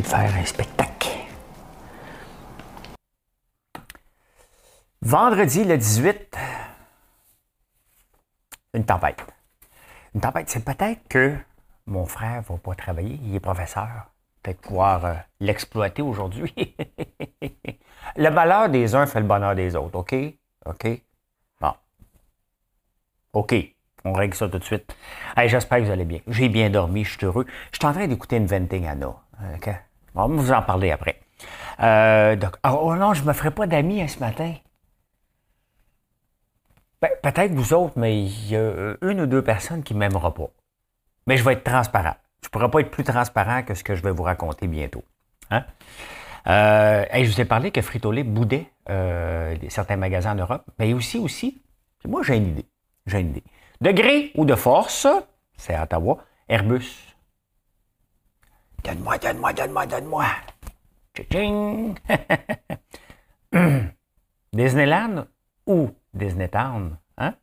[0.00, 1.10] De faire un spectacle.
[5.02, 6.36] Vendredi le 18,
[8.74, 9.24] une tempête.
[10.14, 11.36] Une tempête, c'est peut-être que
[11.86, 14.10] mon frère va pas travailler, il est professeur.
[14.42, 16.76] Peut-être pouvoir euh, l'exploiter aujourd'hui.
[18.16, 20.14] le malheur des uns fait le bonheur des autres, OK?
[20.64, 21.02] OK?
[21.60, 21.72] Bon.
[23.32, 23.54] OK.
[24.04, 24.96] On règle ça tout de suite.
[25.36, 26.20] J'espère que vous allez bien.
[26.28, 27.44] J'ai bien dormi, je suis heureux.
[27.72, 29.16] Je suis en train d'écouter Inventing Anna.
[29.54, 29.70] OK?
[30.14, 31.20] On va vous en parler après.
[31.80, 34.54] Euh, donc, oh non, je ne me ferai pas d'amis hein, ce matin.
[37.22, 40.48] Peut-être vous autres, mais il y a une ou deux personnes qui ne m'aimeront pas.
[41.26, 42.16] Mais je vais être transparent.
[42.42, 45.04] Je ne pourrais pas être plus transparent que ce que je vais vous raconter bientôt.
[45.50, 45.64] Hein?
[46.46, 51.18] Euh, je vous ai parlé que Frito-Lay boudait euh, certains magasins en Europe, mais aussi,
[51.18, 51.60] aussi,
[52.06, 52.66] moi j'ai une idée.
[53.06, 53.44] J'ai une idée.
[53.80, 55.06] De gré ou de force,
[55.56, 57.15] c'est à Ottawa, Airbus.
[58.86, 60.26] Donne-moi, donne-moi, donne-moi, donne-moi.
[64.52, 65.26] Disneyland
[65.66, 66.96] ou Disneytown?
[67.18, 67.34] Hein?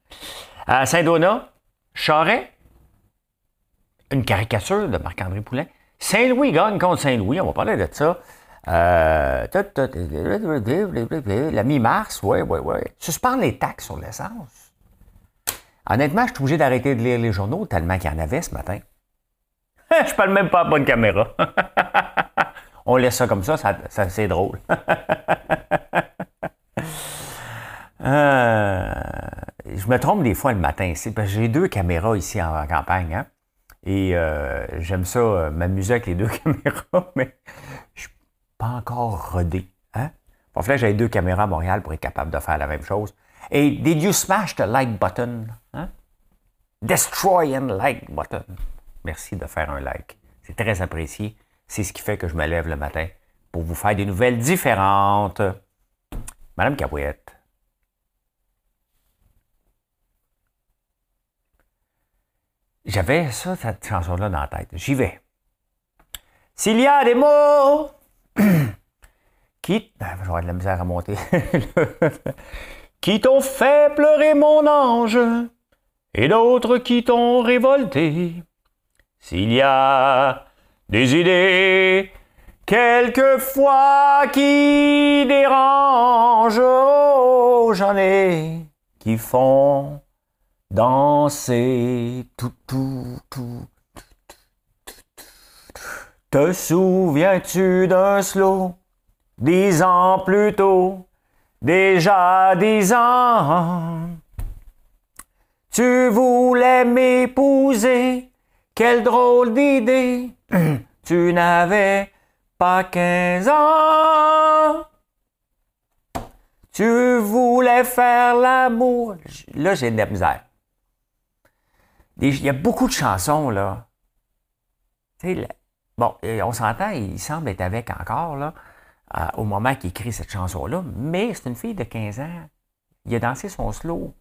[0.86, 1.50] Saint-Donat,
[1.94, 2.50] Charret,
[4.10, 5.66] une caricature de Marc-André Poulain.
[6.00, 8.20] Saint-Louis gagne contre Saint-Louis, on va parler de ça.
[8.70, 9.46] Euh,
[11.52, 12.78] la mi-mars, oui, oui, oui.
[13.00, 14.72] Suspendre les taxes sur l'essence.
[15.90, 18.54] Honnêtement, je suis obligé d'arrêter de lire les journaux tellement qu'il y en avait ce
[18.54, 18.80] matin.
[20.08, 21.28] je parle même pas à bonne caméra.
[22.86, 24.60] on laisse ça comme ça, ça, c'est drôle.
[28.06, 28.94] Euh,
[29.66, 30.92] je me trompe des fois le matin.
[30.94, 33.16] C'est parce que j'ai deux caméras ici en campagne.
[33.16, 33.26] Hein?
[33.86, 37.38] Et euh, j'aime ça, euh, m'amuser avec les deux caméras, mais
[37.96, 38.10] je suis
[38.58, 39.72] pas encore rodé.
[39.94, 40.10] Hein?
[40.54, 43.16] En fait, j'avais deux caméras à Montréal pour être capable de faire la même chose.
[43.52, 45.48] Et did you smash the like button?
[45.74, 45.88] Hein?
[46.82, 48.44] Destroy and like button.
[49.04, 50.18] Merci de faire un like.
[50.44, 51.36] C'est très apprécié.
[51.68, 53.08] C'est ce qui fait que je me lève le matin
[53.52, 55.42] pour vous faire des nouvelles différentes.
[56.58, 57.36] Madame Cabouette.
[62.86, 64.70] J'avais ça, cette chanson-là dans la tête.
[64.74, 65.22] J'y vais.
[66.56, 67.90] S'il y a des mots
[69.62, 69.94] qui.
[70.00, 71.16] Ah, avoir de la misère à monter.
[73.02, 75.18] qui t'ont fait pleurer mon ange
[76.14, 78.44] et d'autres qui t'ont révolté.
[79.26, 80.48] S'il y a
[80.90, 82.12] des idées
[82.66, 88.66] quelquefois qui dérangent, oh, j'en ai
[89.00, 90.02] qui font
[90.70, 93.66] danser tout, tout, tout.
[96.30, 98.76] Te souviens-tu d'un slow
[99.38, 101.08] dix ans plus tôt,
[101.62, 104.10] déjà dix ans?
[105.72, 108.33] Tu voulais m'épouser,
[108.76, 110.32] quelle drôle d'idée!
[111.04, 112.14] Tu n'avais
[112.58, 114.86] pas quinze ans.
[116.72, 119.18] Tu voulais faire l'amour.
[119.54, 120.46] Là, j'ai de la misère.
[122.22, 123.88] Il y a beaucoup de chansons, là.
[125.98, 128.54] Bon, on s'entend, il semble être avec encore, là,
[129.36, 132.50] au moment qu'il écrit cette chanson-là, mais c'est une fille de 15 ans.
[133.06, 134.16] Il a dansé son slow.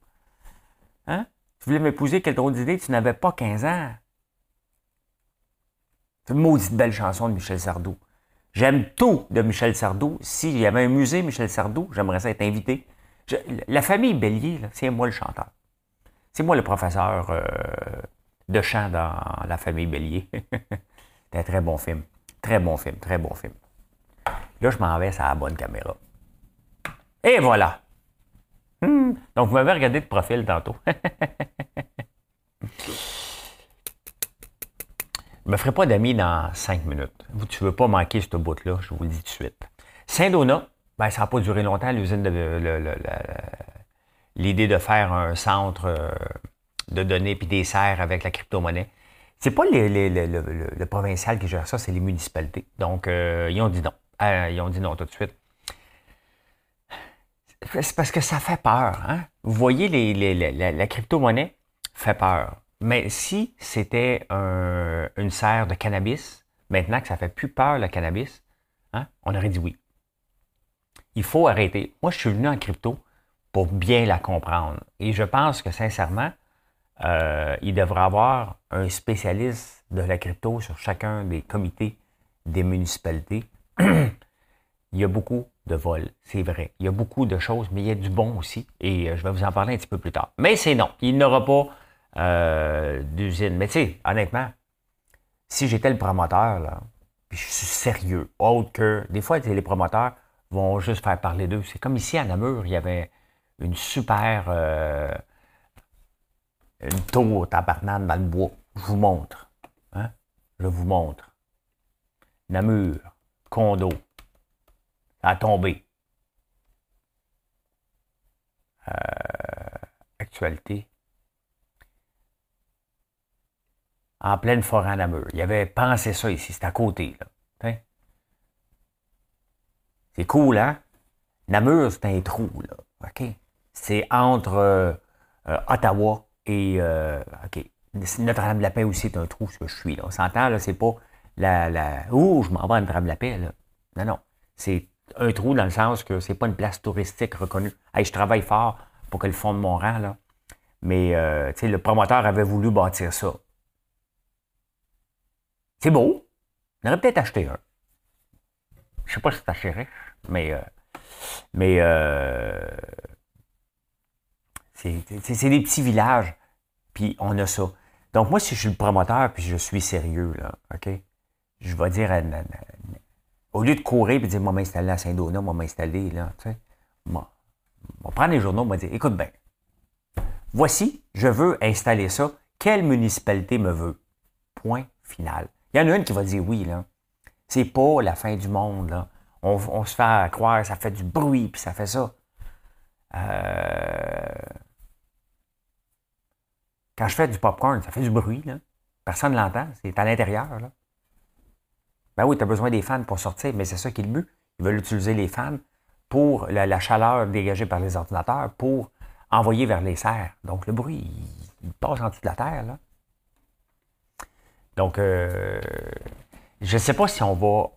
[1.06, 1.26] Hein?
[1.60, 3.90] Tu voulais m'épouser, quelle drôle d'idée, tu n'avais pas 15 ans.
[6.24, 7.96] C'est une maudite belle chanson de Michel Sardou.
[8.52, 10.18] J'aime tout de Michel Sardou.
[10.20, 12.86] S'il y avait un musée Michel Sardou, j'aimerais ça être invité.
[13.66, 15.46] La famille Bélier, c'est moi le chanteur.
[16.32, 17.42] C'est moi le professeur euh,
[18.48, 19.14] de chant dans
[19.46, 20.28] La famille Bélier.
[21.32, 22.02] c'est un très bon film.
[22.40, 23.54] Très bon film, très bon film.
[24.60, 25.96] Là, je m'en vais à la bonne caméra.
[27.24, 27.80] Et voilà.
[28.80, 29.12] Hmm.
[29.34, 30.76] Donc, vous m'avez regardé de profil tantôt.
[35.46, 37.12] Ne me ferai pas d'amis dans cinq minutes.
[37.48, 39.60] Tu ne veux pas manquer ce bout-là, je vous le dis tout de suite.
[40.06, 40.68] Saint-Donat,
[40.98, 42.94] ben, ça n'a pas duré longtemps, l'usine de,
[44.36, 46.10] l'idée de faire un centre euh,
[46.90, 48.88] de données puis des serres avec la crypto-monnaie.
[49.40, 52.66] C'est pas le, provincial qui gère ça, c'est les municipalités.
[52.78, 53.92] Donc, euh, ils ont dit non.
[54.22, 55.34] Euh, ils ont dit non tout de suite.
[57.80, 59.00] C'est parce que ça fait peur.
[59.08, 59.24] Hein?
[59.42, 59.88] Vous voyez,
[60.52, 61.56] la crypto-monnaie
[61.94, 62.61] fait peur.
[62.82, 67.88] Mais si c'était un, une serre de cannabis, maintenant que ça fait plus peur le
[67.88, 68.42] cannabis,
[68.92, 69.76] hein, on aurait dit oui.
[71.14, 71.94] Il faut arrêter.
[72.02, 72.98] Moi, je suis venu en crypto
[73.52, 74.80] pour bien la comprendre.
[74.98, 76.32] Et je pense que sincèrement,
[77.04, 81.98] euh, il devrait avoir un spécialiste de la crypto sur chacun des comités
[82.46, 83.44] des municipalités.
[83.78, 86.72] il y a beaucoup de vols, c'est vrai.
[86.80, 88.66] Il y a beaucoup de choses, mais il y a du bon aussi.
[88.80, 90.32] Et euh, je vais vous en parler un petit peu plus tard.
[90.38, 90.90] Mais c'est non.
[91.00, 91.68] Il n'aura pas
[92.16, 93.56] euh, d'usine.
[93.56, 94.52] Mais tu sais, honnêtement,
[95.48, 96.80] si j'étais le promoteur, là,
[97.28, 99.06] puis je suis sérieux, autre que.
[99.10, 100.14] Des fois, les promoteurs
[100.50, 101.62] vont juste faire parler d'eux.
[101.62, 103.10] C'est comme ici à Namur, il y avait
[103.58, 104.44] une super.
[104.48, 105.12] Euh,
[106.80, 108.50] une tour tabarnane dans le bois.
[108.76, 109.50] Je vous montre.
[109.92, 110.10] Hein?
[110.58, 111.30] Je vous montre.
[112.48, 112.98] Namur,
[113.48, 113.88] condo.
[115.20, 115.86] Ça a tombé.
[118.88, 118.92] Euh,
[120.18, 120.88] actualité.
[124.22, 125.26] En pleine forêt à Namur.
[125.32, 127.16] Il avait pensé ça ici, c'est à côté.
[127.20, 127.26] Là.
[130.14, 130.78] C'est cool, hein?
[131.48, 132.76] Namur, c'est un trou, là.
[133.04, 133.22] OK?
[133.72, 134.92] C'est entre euh,
[135.48, 136.80] euh, Ottawa et.
[137.44, 137.64] OK.
[137.94, 139.96] Notre-Dame-de-la-Paix aussi est un trou, ce que je suis.
[139.96, 140.04] Là.
[140.06, 140.94] On s'entend, là, c'est pas
[141.36, 142.12] la, la.
[142.12, 143.52] Ouh, je m'en vais à Notre-Dame-de-la-Paix, là.
[143.96, 144.18] Non, non.
[144.54, 147.72] C'est un trou dans le sens que c'est pas une place touristique reconnue.
[147.94, 148.78] Hey, je travaille fort
[149.10, 150.16] pour que le fond de mon rang, là.
[150.82, 153.32] Mais, euh, tu sais, le promoteur avait voulu bâtir ça.
[155.82, 156.28] C'est beau.
[156.84, 157.58] On aurait peut-être acheté un.
[159.04, 159.88] Je sais pas si c'est assez riche,
[160.28, 160.60] mais, euh,
[161.54, 162.68] mais euh,
[164.74, 166.34] c'est des petits villages,
[166.94, 167.72] puis on a ça.
[168.12, 170.88] Donc, moi, si je suis le promoteur, puis je suis sérieux, là, OK?
[171.60, 172.20] Je vais dire à,
[173.52, 176.58] au lieu de courir et dire, moi, m'installer à Saint-Donat, moi, m'installer, là, tu sais,
[177.06, 177.34] moi,
[178.04, 179.30] on va prendre les journaux, on va dire, écoute bien,
[180.52, 182.30] voici, je veux installer ça.
[182.60, 184.00] Quelle municipalité me veut?
[184.54, 185.48] Point final.
[185.72, 186.84] Il y en a une qui va dire oui, là.
[187.48, 189.08] C'est pas la fin du monde, là.
[189.42, 192.14] On, se fait croire, ça fait du bruit, puis ça fait ça.
[193.14, 194.34] Euh,
[196.96, 198.58] quand je fais du popcorn, ça fait du bruit, là.
[199.04, 200.70] Personne ne l'entend, c'est à l'intérieur, là.
[202.16, 204.10] Ben oui, tu as besoin des fans pour sortir, mais c'est ça qui est le
[204.10, 204.28] but.
[204.58, 205.58] Ils veulent utiliser les fans
[206.08, 208.90] pour la, chaleur dégagée par les ordinateurs pour
[209.30, 210.34] envoyer vers les serres.
[210.44, 211.10] Donc le bruit,
[211.62, 212.64] il, passe en dessous de la terre.
[212.64, 212.78] Là.
[214.76, 215.60] Donc, euh,
[216.60, 217.70] je ne sais pas si on va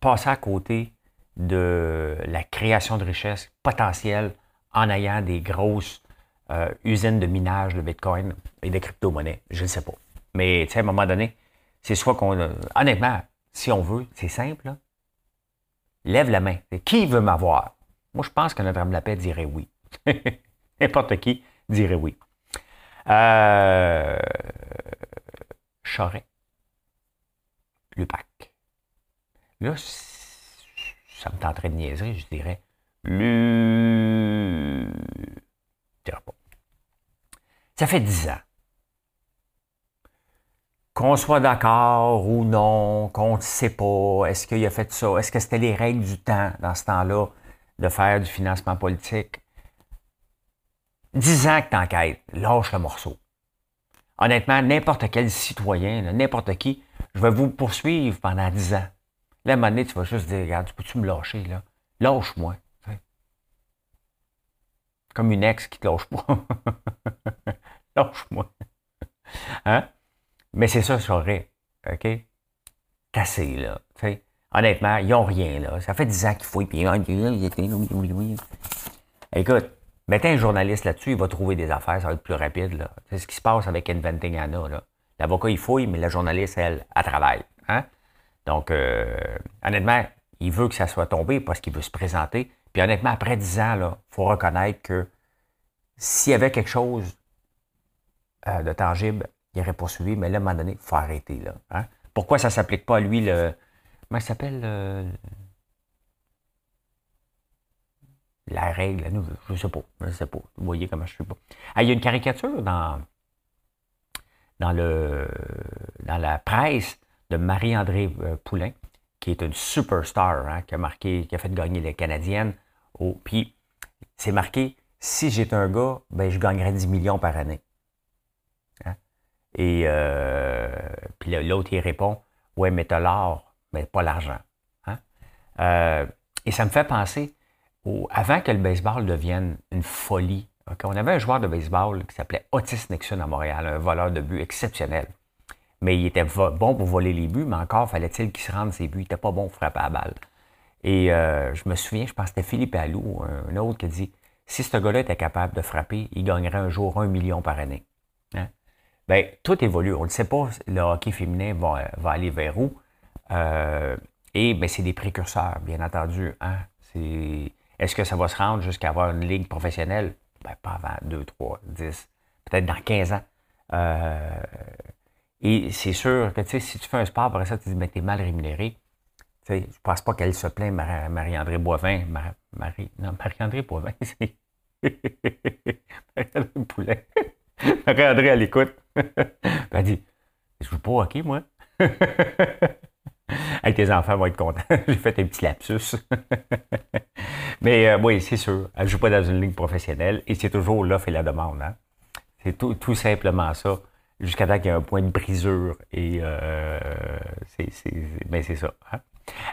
[0.00, 0.92] passer à côté
[1.36, 4.34] de la création de richesse potentielle
[4.72, 6.02] en ayant des grosses
[6.50, 9.42] euh, usines de minage de Bitcoin et de crypto-monnaies.
[9.50, 9.92] Je ne sais pas.
[10.34, 11.36] Mais à un moment donné,
[11.82, 12.56] c'est soit qu'on.
[12.74, 13.20] Honnêtement,
[13.52, 14.74] si on veut, c'est simple.
[16.04, 16.56] Lève la main.
[16.84, 17.76] Qui veut m'avoir?
[18.14, 19.68] Moi, je pense que Notre-Dame de la Paix dirait oui.
[20.80, 22.16] N'importe qui dirait oui.
[23.08, 24.18] Euh,
[27.92, 28.00] Charret.
[28.00, 28.52] Lupac.
[29.60, 32.62] Là, ça me tenterait de niaiser, je dirais
[36.04, 36.34] dirais pas.
[37.76, 38.38] Ça fait dix ans
[40.94, 45.32] qu'on soit d'accord ou non, qu'on ne sait pas, est-ce qu'il a fait ça, est-ce
[45.32, 47.28] que c'était les règles du temps dans ce temps-là
[47.78, 49.40] de faire du financement politique?
[51.14, 53.18] Dix ans que t'enquêtes, lâche le morceau.
[54.18, 56.82] Honnêtement, n'importe quel citoyen, n'importe qui,
[57.14, 58.86] je vais vous poursuivre pendant dix ans.
[59.44, 61.62] Là, à un moment donné, tu vas juste dire, regarde, tu peux-tu me lâcher, là?
[62.00, 62.56] Lâche-moi.
[65.14, 66.24] Comme une ex qui te lâche pas.
[67.96, 68.50] lâche-moi.
[69.64, 69.88] Hein?
[70.54, 71.50] Mais c'est ça, j'aurais.
[71.90, 72.06] OK?
[73.12, 73.80] Cassé, là.
[74.54, 75.80] Honnêtement, ils n'ont rien, là.
[75.80, 76.84] Ça fait 10 ans qu'il fouillent, puis
[79.34, 79.70] Écoute,
[80.08, 82.90] mettez un journaliste là-dessus, il va trouver des affaires, ça va être plus rapide, là.
[83.08, 84.84] C'est ce qui se passe avec Inventing Anna, là.
[85.22, 87.44] L'avocat, il fouille, mais la journaliste, elle, elle travaille.
[87.68, 87.84] Hein?
[88.44, 89.16] Donc, euh,
[89.62, 90.04] honnêtement,
[90.40, 92.50] il veut que ça soit tombé parce qu'il veut se présenter.
[92.72, 95.08] Puis honnêtement, après 10 ans, il faut reconnaître que
[95.96, 97.16] s'il y avait quelque chose
[98.48, 101.38] euh, de tangible, il aurait poursuivi, mais là, à un moment donné, il faut arrêter.
[101.38, 101.86] Là, hein?
[102.12, 103.54] Pourquoi ça ne s'applique pas à lui, le.
[104.08, 104.60] Comment il s'appelle
[108.48, 109.04] La règle,
[109.46, 109.82] je ne sais pas.
[110.00, 110.40] Je sais pas.
[110.56, 111.36] Vous voyez comment je ne sais pas.
[111.80, 113.00] Il y a une caricature dans,
[114.62, 115.26] dans, le,
[116.04, 117.00] dans la presse
[117.30, 118.70] de Marie-André euh, Poulain,
[119.18, 122.54] qui est une superstar, hein, qui a marqué, qui a fait gagner les Canadiennes.
[123.24, 123.56] Puis,
[124.16, 127.60] c'est marqué si j'étais un gars, ben, je gagnerais 10 millions par année.
[129.54, 130.70] Et euh,
[131.18, 132.22] puis l'autre, il répond
[132.56, 134.38] Ouais, mais t'as l'or, mais pas l'argent.
[134.86, 134.98] Hein?
[135.60, 136.06] Euh,
[136.46, 137.34] et ça me fait penser,
[137.84, 140.48] au, avant que le baseball devienne une folie,
[140.84, 144.20] on avait un joueur de baseball qui s'appelait Otis Nixon à Montréal, un voleur de
[144.20, 145.06] but exceptionnel.
[145.80, 148.88] mais il était bon pour voler les buts, mais encore fallait-il qu'il se rende ses
[148.88, 148.98] buts.
[148.98, 150.14] Il n'était pas bon pour frapper à la balle.
[150.84, 153.88] Et euh, je me souviens, je pense que c'était Philippe Allou, un autre, qui a
[153.88, 154.12] dit
[154.46, 157.84] si ce gars-là était capable de frapper, il gagnerait un jour un million par année.
[158.34, 158.48] Hein?
[159.08, 159.94] Bien, tout évolue.
[159.94, 162.72] On ne sait pas, le hockey féminin va, aller vers où.
[163.30, 163.96] Euh,
[164.34, 166.34] et ben, c'est des précurseurs, bien entendu.
[166.40, 166.58] Hein?
[167.78, 170.14] Est-ce que ça va se rendre jusqu'à avoir une ligue professionnelle?
[170.44, 172.08] Ben, pas avant 2, 3, 10,
[172.44, 173.22] peut-être dans 15 ans.
[173.72, 174.42] Euh,
[175.40, 178.00] et c'est sûr que si tu fais un sport, après ça, tu dis, mais t'es
[178.00, 178.76] mal rémunéré.
[179.48, 182.04] je ne pense pas qu'elle se plaint, Marie-André Boivin.
[182.06, 184.36] Marie, non, Marie-André Boivin, c'est.
[186.16, 187.06] Marie-André Poulet.
[187.86, 188.74] Marie-André, elle écoute.
[189.70, 190.02] elle dit
[190.60, 191.42] Je joue pas au hockey, moi.
[193.62, 194.62] Avec tes enfants vont être contents.
[194.88, 195.96] J'ai fait un petit lapsus.
[197.60, 198.70] Mais euh, oui, c'est sûr.
[198.74, 201.62] Elle ne joue pas dans une ligne professionnelle et c'est toujours l'offre et la demande.
[201.62, 201.74] Hein.
[202.42, 203.78] C'est tout, simplement ça.
[204.20, 205.76] Jusqu'à temps qu'il y ait un point de brisure.
[205.92, 206.78] Et euh,
[207.46, 207.68] c'est
[208.28, 208.74] ben, ça.
[208.92, 208.98] Hein.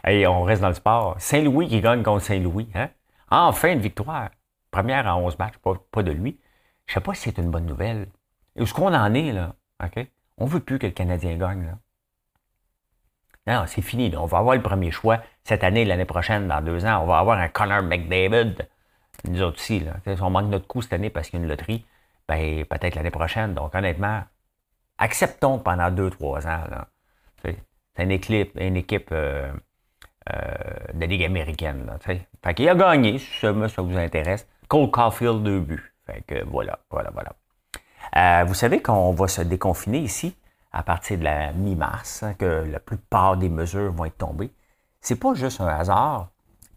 [0.07, 1.15] Et on reste dans le sport.
[1.19, 2.69] Saint-Louis qui gagne contre Saint-Louis.
[2.75, 2.89] Hein?
[3.29, 4.29] Enfin, une victoire.
[4.71, 5.55] Première à 11 matchs,
[5.91, 6.39] pas, de lui.
[6.85, 8.07] Je ne sais pas si c'est une bonne nouvelle.
[8.55, 9.55] Où est-ce qu'on en est, là?
[9.83, 10.07] OK?
[10.37, 11.77] On ne veut plus que le Canadien gagne, là.
[13.49, 14.15] Non, c'est fini.
[14.15, 17.01] On va avoir le premier choix cette année, l'année prochaine, dans deux ans.
[17.01, 18.55] On va avoir un Connor McDavid.
[19.27, 19.83] Nous autres aussi.
[20.21, 21.83] On manque notre coup cette année parce qu'il y a une loterie,
[22.27, 23.55] ben, peut-être l'année prochaine.
[23.55, 24.21] Donc, honnêtement,
[24.99, 26.61] acceptons pendant deux, trois ans.
[27.43, 27.57] C'est
[27.97, 29.51] une équipe, une équipe euh,
[30.31, 30.37] euh,
[30.93, 31.87] de Ligue américaine.
[31.87, 34.47] Là, fait qu'il a gagné, si ça, ça vous intéresse.
[34.67, 35.93] Cole Caulfield, deux buts.
[36.05, 37.33] Fait que voilà, voilà, voilà.
[38.15, 40.35] Euh, vous savez qu'on va se déconfiner ici
[40.71, 44.51] à partir de la mi-mars, hein, que la plupart des mesures vont être tombées.
[45.01, 46.29] C'est pas juste un hasard,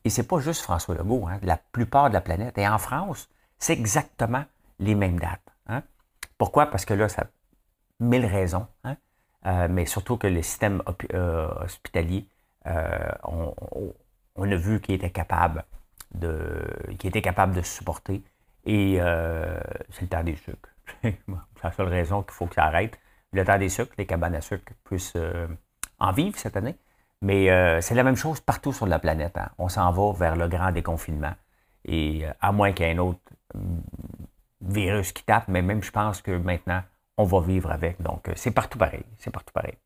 [0.04, 1.28] et c'est pas juste François Legault.
[1.28, 4.44] Hein, la plupart de la planète, et en France, c'est exactement
[4.78, 5.40] les mêmes dates.
[5.66, 5.82] Hein.
[6.38, 6.66] Pourquoi?
[6.66, 7.26] Parce que là, ça a
[8.00, 8.66] mille raisons,
[9.46, 10.82] euh, mais surtout que le système
[11.14, 12.26] euh, hospitalier,
[12.66, 15.64] euh, on, a vu qu'il était capable
[16.14, 16.66] de,
[16.98, 18.22] qu'il supporter,
[18.64, 18.98] et
[19.90, 20.68] c'est le temps des sucres.
[21.02, 21.16] c'est
[21.62, 22.98] la seule raison qu'il faut que ça arrête
[23.32, 25.46] le temps des sucres, les cabanes à sucre puissent euh,
[25.98, 26.76] en vivre cette année.
[27.20, 29.36] Mais euh, c'est la même chose partout sur la planète.
[29.38, 29.48] Hein.
[29.58, 31.32] On s'en va vers le grand déconfinement.
[31.84, 33.20] Et euh, à moins qu'il y ait un autre
[33.54, 33.80] mm,
[34.62, 36.82] virus qui tape, mais même je pense que maintenant,
[37.16, 38.00] on va vivre avec.
[38.02, 39.04] Donc, c'est partout pareil.
[39.18, 39.76] C'est partout pareil.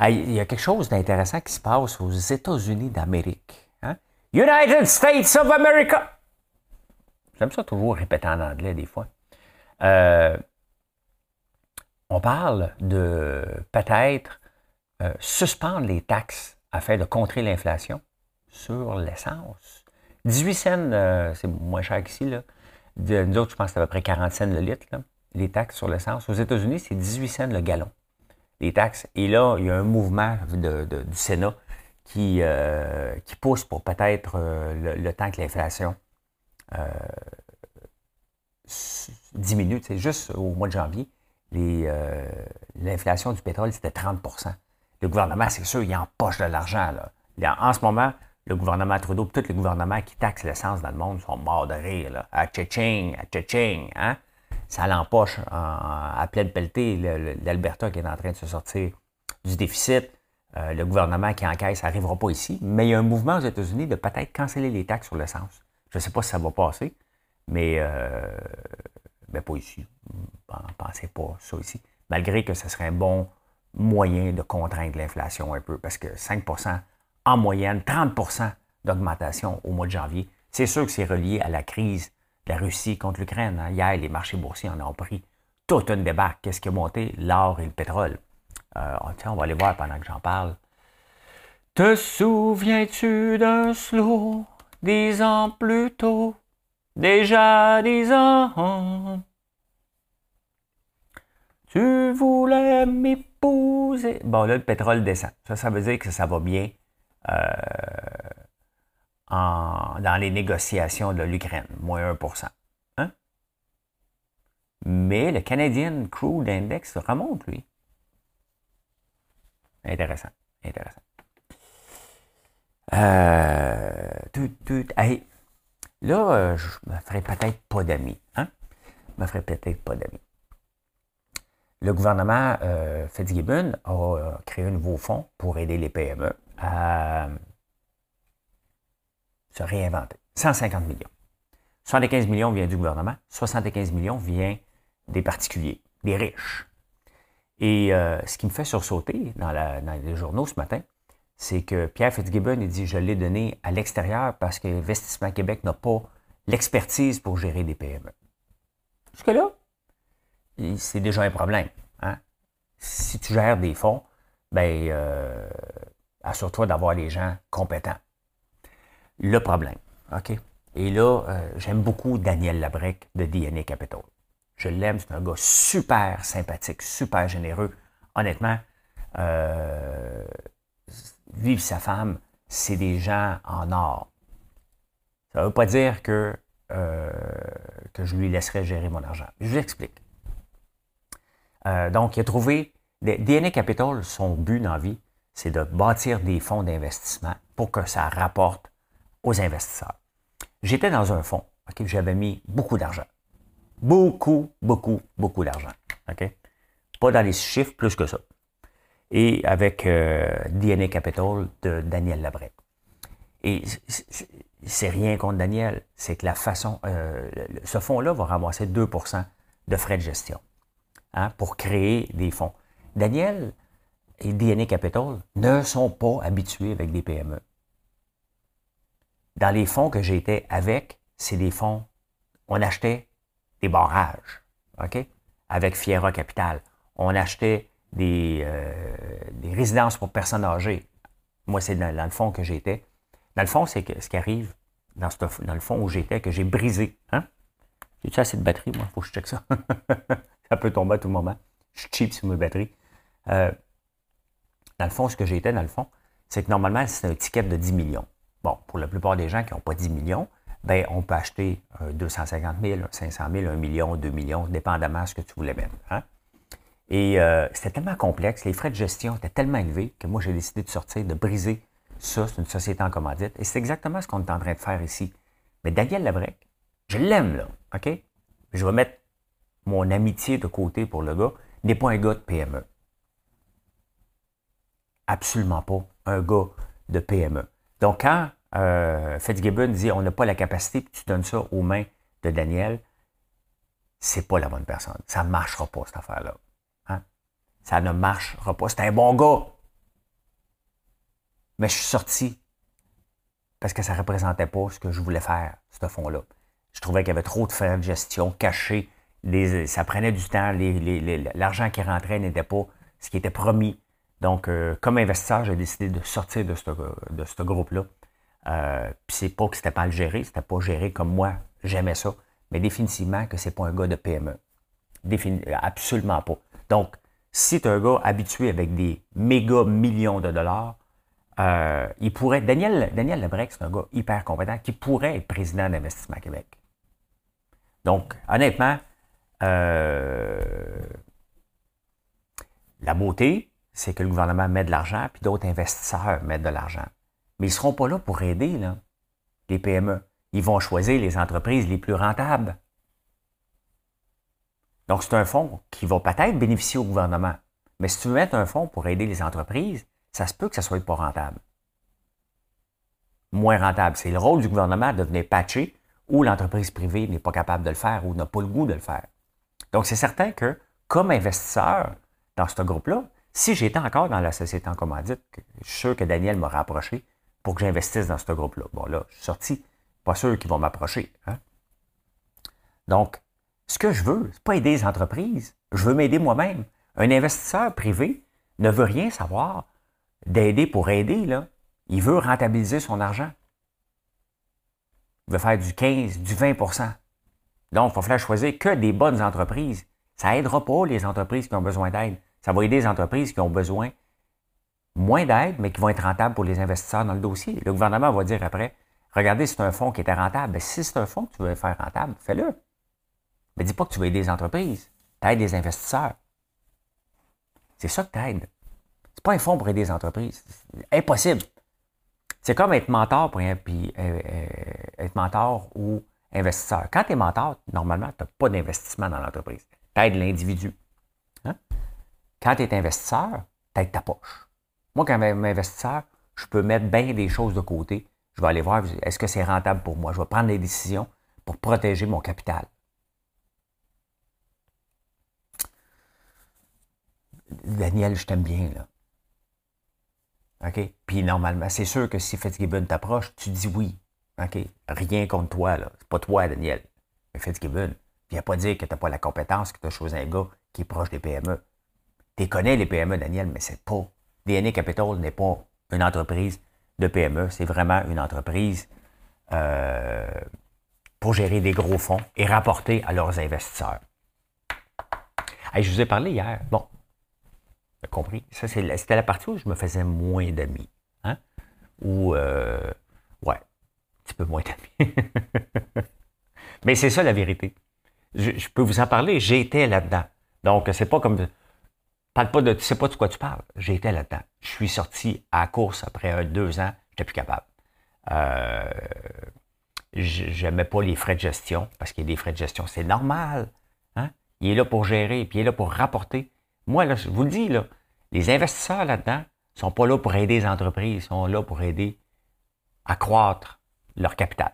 [0.00, 3.68] il y a quelque chose d'intéressant qui se passe aux États-Unis d'Amérique.
[3.82, 3.96] Hein.
[4.32, 6.16] United States of America!
[7.38, 9.06] J'aime ça toujours répéter en anglais des fois.
[9.82, 10.36] Euh,
[12.10, 14.40] on parle de peut-être
[15.02, 18.00] euh, suspendre les taxes afin de contrer l'inflation
[18.48, 19.84] sur l'essence.
[20.24, 22.24] 18 cents, euh, c'est moins cher qu'ici.
[22.96, 24.86] Nous autres, je pense que c'est à peu près 40 cents le litre,
[25.34, 26.28] les taxes sur l'essence.
[26.28, 27.90] Aux États-Unis, c'est 18 cents le gallon,
[28.60, 29.06] les taxes.
[29.14, 31.54] Et là, il y a un mouvement du Sénat
[32.04, 35.94] qui, euh, qui pousse pour peut-être le, temps que l'inflation
[39.34, 39.80] diminue.
[39.82, 41.08] C'est juste au mois de janvier,
[41.54, 42.28] euh,
[42.80, 44.54] l'inflation du pétrole, c'était 30%
[45.02, 46.92] Le gouvernement, c'est sûr, il empoche de l'argent.
[47.42, 48.12] En ce moment,
[48.46, 51.74] le gouvernement Trudeau, tous les gouvernements qui taxent l'essence dans le monde sont morts de
[51.74, 52.12] rire.
[52.12, 52.28] Là.
[52.32, 54.16] À tching, à tching, hein?
[54.68, 56.96] Ça l'empoche à pleine pelletée.
[57.44, 58.92] L'Alberta qui est en train de se sortir
[59.44, 60.10] du déficit.
[60.56, 62.58] Euh, le gouvernement qui encaisse n'arrivera pas ici.
[62.62, 65.62] Mais il y a un mouvement aux États-Unis de peut-être canceller les taxes sur l'essence.
[65.90, 66.94] Je ne sais pas si ça va passer,
[67.48, 68.36] mais euh,
[69.36, 69.86] ben pas ici.
[70.78, 71.80] Pensez pas ça ici.
[72.10, 73.28] Malgré que ce serait un bon
[73.74, 76.80] moyen de contraindre l'inflation un peu, parce que 5%
[77.24, 78.52] en moyenne, 30%
[78.84, 82.12] d'augmentation au mois de janvier, c'est sûr que c'est relié à la crise
[82.46, 83.58] de la Russie contre l'Ukraine.
[83.58, 83.70] Hein.
[83.70, 85.22] Hier, les marchés boursiers en ont pris
[85.66, 86.38] toute une débarque.
[86.42, 87.14] Qu'est-ce qui a monté?
[87.18, 88.18] L'or et le pétrole.
[88.76, 90.56] Euh, tiens, on va aller voir pendant que j'en parle.
[91.74, 94.46] Te souviens-tu d'un slow
[94.82, 96.34] dix ans plus tôt?
[96.96, 99.22] Déjà dix ans.
[101.68, 104.20] Tu voulais m'épouser.
[104.24, 105.30] Bon, là, le pétrole descend.
[105.46, 106.70] Ça, ça veut dire que ça va bien
[107.28, 107.44] euh,
[109.30, 112.48] dans les négociations de l'Ukraine, moins 1%
[112.96, 113.12] hein?
[114.86, 117.64] Mais le Canadian Crude Index remonte, lui.
[119.84, 120.30] Intéressant.
[120.64, 121.02] Intéressant.
[122.94, 124.08] Euh,
[126.02, 128.20] là, euh, je me ferai peut-être pas d'amis.
[128.36, 128.48] Hein?
[129.16, 130.20] Je me ferai peut-être pas d'amis
[131.80, 137.28] le gouvernement euh, Fitzgibbon a euh, créé un nouveau fonds pour aider les PME à
[139.52, 140.16] se réinventer.
[140.34, 141.08] 150 millions.
[141.84, 144.58] 75 millions vient du gouvernement, 75 millions vient
[145.08, 146.66] des particuliers, des riches.
[147.58, 150.82] Et euh, ce qui me fait sursauter dans, les journaux ce matin,
[151.36, 155.64] c'est que Pierre Fitzgibbon il dit je l'ai donné à l'extérieur parce que Investissement Québec
[155.64, 156.02] n'a pas
[156.46, 158.10] l'expertise pour gérer des PME.
[159.12, 159.50] Jusque-là,
[160.76, 161.68] c'est déjà un problème.
[162.00, 162.18] Hein.
[162.78, 164.02] Si tu gères des fonds,
[164.52, 165.48] ben, euh,
[166.22, 167.96] assure-toi d'avoir les gens compétents.
[169.18, 169.76] Le problème,
[170.12, 170.32] OK?
[170.74, 174.02] Et là, euh, j'aime beaucoup Daniel Labrec de DNA Capital.
[174.56, 177.74] Je l'aime, c'est un gars super sympathique, super généreux.
[178.14, 178.58] Honnêtement,
[179.18, 180.24] euh,
[181.34, 182.18] vive sa femme,
[182.48, 184.10] c'est des gens en or.
[185.32, 186.36] Ça ne veut pas dire que,
[186.72, 187.10] euh,
[187.98, 189.26] je lui laisserai gérer mon argent.
[189.40, 190.02] Je vous explique.
[191.66, 192.72] Euh, donc, il a trouvé.
[193.02, 194.98] DNA Capital, son but dans la vie,
[195.34, 198.72] c'est de bâtir des fonds d'investissement pour que ça rapporte
[199.22, 200.00] aux investisseurs.
[200.62, 203.04] J'étais dans un fonds, ok, j'avais mis beaucoup d'argent.
[203.82, 205.68] Beaucoup, beaucoup, beaucoup d'argent.
[206.98, 208.18] Pas dans les chiffres, plus que ça.
[209.10, 212.52] Et avec euh, DNA Capital de Daniel Labrec.
[213.42, 213.62] Et
[214.66, 217.30] c'est rien contre Daniel, c'est que la façon, euh,
[217.64, 219.24] ce fonds-là va ramasser 2%
[219.68, 220.40] de frais de gestion
[221.14, 222.52] hein, pour créer des fonds.
[222.96, 223.52] Daniel
[224.18, 227.40] et DNA Capital ne sont pas habitués avec des PME.
[229.36, 231.84] Dans les fonds que j'étais avec, c'est des fonds,
[232.48, 233.08] on achetait
[233.60, 234.42] des barrages,
[234.82, 235.06] OK?
[235.48, 236.62] Avec Fiera Capital.
[236.96, 238.95] On achetait des, euh,
[239.46, 240.86] des résidences pour personnes âgées.
[241.46, 242.84] Moi, c'est dans, le fond que j'étais.
[243.36, 244.54] Dans le fond, c'est que ce qui arrive
[244.96, 245.08] dans,
[245.42, 246.98] dans le fond où j'étais, que j'ai brisé.
[247.12, 247.24] Hein?
[248.02, 248.86] J'ai-tu assez de batterie, moi?
[248.94, 249.44] Faut que je check ça.
[250.48, 251.36] ça peut tomber à tout moment.
[251.74, 252.72] Je suis cheap sur mes batteries.
[253.28, 253.50] Euh,
[254.78, 255.86] dans le fond, ce que j'étais, dans le fond,
[256.28, 258.06] c'est que normalement, c'est un ticket de 10 millions.
[258.42, 260.28] Bon, pour la plupart des gens qui n'ont pas 10 millions,
[260.64, 261.60] ben, on peut acheter
[261.92, 265.74] 250 000, 500 000, 1 million, 2 millions, dépendamment de ce que tu voulais mettre.
[265.90, 266.02] Hein?
[266.88, 270.32] Et euh, c'était tellement complexe, les frais de gestion étaient tellement élevés que moi, j'ai
[270.32, 271.62] décidé de sortir, de briser
[271.98, 272.28] ça.
[272.28, 273.34] C'est une société en commandite.
[273.38, 275.12] Et c'est exactement ce qu'on est en train de faire ici.
[275.64, 276.48] Mais Daniel Labrec,
[276.88, 277.88] je l'aime, là, OK?
[278.52, 278.92] Je vais mettre
[279.64, 281.32] mon amitié de côté pour le gars.
[281.64, 282.64] N'est pas un gars de PME.
[285.08, 286.46] Absolument pas un gars
[286.88, 287.48] de PME.
[287.80, 291.62] Donc, quand euh, Fitzgibbon dit on n'a pas la capacité, puis tu donnes ça aux
[291.62, 291.84] mains
[292.22, 292.80] de Daniel,
[293.98, 295.00] c'est pas la bonne personne.
[295.06, 296.36] Ça ne marchera pas, cette affaire-là.
[297.66, 298.68] Ça ne marchera pas.
[298.68, 299.44] C'est un bon gars.
[301.58, 302.40] Mais je suis sorti
[303.58, 306.22] parce que ça ne représentait pas ce que je voulais faire, ce fonds-là.
[306.72, 308.88] Je trouvais qu'il y avait trop de frais de gestion cachés.
[309.66, 310.52] ça prenait du temps.
[311.34, 312.66] L'argent qui rentrait n'était pas
[313.00, 313.80] ce qui était promis.
[314.20, 317.84] Donc, euh, comme investisseur, j'ai décidé de sortir de ce, groupe-là
[318.46, 322.14] euh, puis c'est pas que c'était mal géré, c'était pas géré comme moi, j'aimais ça,
[322.52, 324.38] mais définitivement que c'est pas un gars de PME.
[325.60, 326.38] absolument pas.
[326.70, 326.96] Donc,
[327.36, 330.78] si tu un gars habitué avec des méga millions de dollars,
[331.38, 332.40] euh, il pourrait.
[332.40, 336.46] Daniel, Daniel Lebrec, c'est un gars hyper compétent qui pourrait être président d'Investissement Québec.
[337.84, 338.78] Donc, honnêtement,
[339.42, 340.40] euh,
[342.80, 346.86] la beauté, c'est que le gouvernement met de l'argent, puis d'autres investisseurs mettent de l'argent.
[347.38, 348.78] Mais ils ne seront pas là pour aider là,
[349.50, 350.02] les PME.
[350.32, 352.56] Ils vont choisir les entreprises les plus rentables.
[354.88, 357.34] Donc, c'est un fonds qui va peut-être bénéficier au gouvernement.
[357.80, 360.54] Mais si tu veux mettre un fonds pour aider les entreprises, ça se peut que
[360.54, 361.38] ça ne soit pas rentable.
[363.32, 363.96] Moins rentable.
[363.96, 365.76] C'est le rôle du gouvernement de venir patcher
[366.08, 368.74] où l'entreprise privée n'est pas capable de le faire ou n'a pas le goût de
[368.74, 369.06] le faire.
[369.72, 371.94] Donc, c'est certain que, comme investisseur
[372.36, 375.20] dans ce groupe-là, si j'étais encore dans la société en commandite,
[375.60, 377.04] je suis sûr que Daniel m'a rapproché,
[377.42, 378.64] pour que j'investisse dans ce groupe-là.
[378.72, 379.64] Bon, là, je suis sorti.
[380.02, 381.12] Pas sûr qu'ils vont m'approcher.
[381.26, 381.38] Hein.
[382.88, 383.20] Donc,
[383.66, 385.56] ce que je veux, c'est pas aider les entreprises.
[385.72, 386.64] Je veux m'aider moi-même.
[386.96, 388.22] Un investisseur privé
[388.58, 389.66] ne veut rien savoir
[390.24, 391.26] d'aider pour aider.
[391.26, 391.48] Là.
[391.88, 393.30] Il veut rentabiliser son argent.
[395.28, 396.88] Il veut faire du 15, du 20%
[397.72, 399.86] Donc, il va falloir choisir que des bonnes entreprises.
[400.14, 402.16] Ça n'aidera pas les entreprises qui ont besoin d'aide.
[402.40, 403.90] Ça va aider les entreprises qui ont besoin
[404.94, 407.60] moins d'aide, mais qui vont être rentables pour les investisseurs dans le dossier.
[407.64, 408.74] Le gouvernement va dire après,
[409.12, 410.54] regardez, c'est un fonds qui était rentable.
[410.54, 412.54] Ben, si c'est un fonds que tu veux faire rentable, fais-le.
[413.56, 414.90] Mais dis pas que tu veux aider les entreprises.
[415.20, 416.14] Tu aides les investisseurs.
[417.78, 418.48] C'est ça que tu aides.
[419.14, 420.44] C'est pas un fonds pour aider les entreprises.
[420.92, 421.42] Impossible.
[422.42, 424.46] C'est comme être mentor puis, euh, euh,
[424.98, 426.86] être mentor ou investisseur.
[426.92, 429.66] Quand tu es mentor, normalement, tu n'as pas d'investissement dans l'entreprise.
[429.94, 430.72] Tu aides l'individu.
[431.44, 431.56] Hein?
[432.40, 434.48] Quand tu es investisseur, tu aides ta poche.
[434.94, 436.02] Moi, quand je investisseur,
[436.36, 438.06] je peux mettre bien des choses de côté.
[438.34, 440.12] Je vais aller voir, est-ce que c'est rentable pour moi?
[440.12, 441.08] Je vais prendre des décisions
[441.44, 442.66] pour protéger mon capital.
[447.50, 448.86] Daniel, je t'aime bien, là.
[450.66, 450.80] OK?
[451.06, 453.98] Puis normalement, c'est sûr que si Fitzgibbon t'approche, tu dis oui.
[454.42, 454.58] OK?
[454.88, 455.92] Rien contre toi, là.
[455.98, 456.82] C'est pas toi, Daniel.
[457.34, 457.94] Mais Fitzgibbon.
[458.36, 460.48] A pas dire que tu n'as pas la compétence, que tu as choisi un gars
[460.72, 461.62] qui est proche des PME.
[462.36, 464.04] Tu connais les PME, Daniel, mais c'est pas.
[464.46, 466.60] DNA Capital n'est pas une entreprise
[466.98, 467.48] de PME.
[467.50, 468.88] C'est vraiment une entreprise
[469.52, 470.28] euh,
[471.20, 474.00] pour gérer des gros fonds et rapporter à leurs investisseurs.
[475.74, 476.60] je vous ai parlé hier.
[476.70, 476.86] Bon,
[478.10, 478.44] compris?
[478.50, 480.88] Ça, c'était la partie où je me faisais moins d'amis.
[481.24, 481.38] Hein?
[482.02, 482.92] Ou, euh,
[483.42, 485.14] ouais, un petit peu moins d'amis.
[486.84, 487.74] Mais c'est ça la vérité.
[488.34, 490.24] Je, peux vous en parler, j'étais là-dedans.
[490.62, 491.48] Donc, c'est pas comme.
[492.34, 492.78] Parle pas de.
[492.78, 493.62] Sais pas de quoi tu parles.
[493.76, 494.42] J'étais là-dedans.
[494.60, 497.64] Je suis sorti à la course après deux ans, j'étais plus capable.
[498.30, 498.90] Euh,
[500.16, 502.86] J'aimais pas les frais de gestion, parce qu'il y a des frais de gestion.
[502.86, 503.70] C'est normal.
[504.16, 504.30] Hein?
[504.60, 506.52] Il est là pour gérer, puis il est là pour rapporter.
[506.88, 507.68] Moi, je vous le dis,
[508.30, 511.82] les investisseurs là-dedans ne sont pas là pour aider les entreprises, ils sont là pour
[511.82, 512.20] aider
[513.04, 513.80] à croître
[514.14, 514.72] leur capital.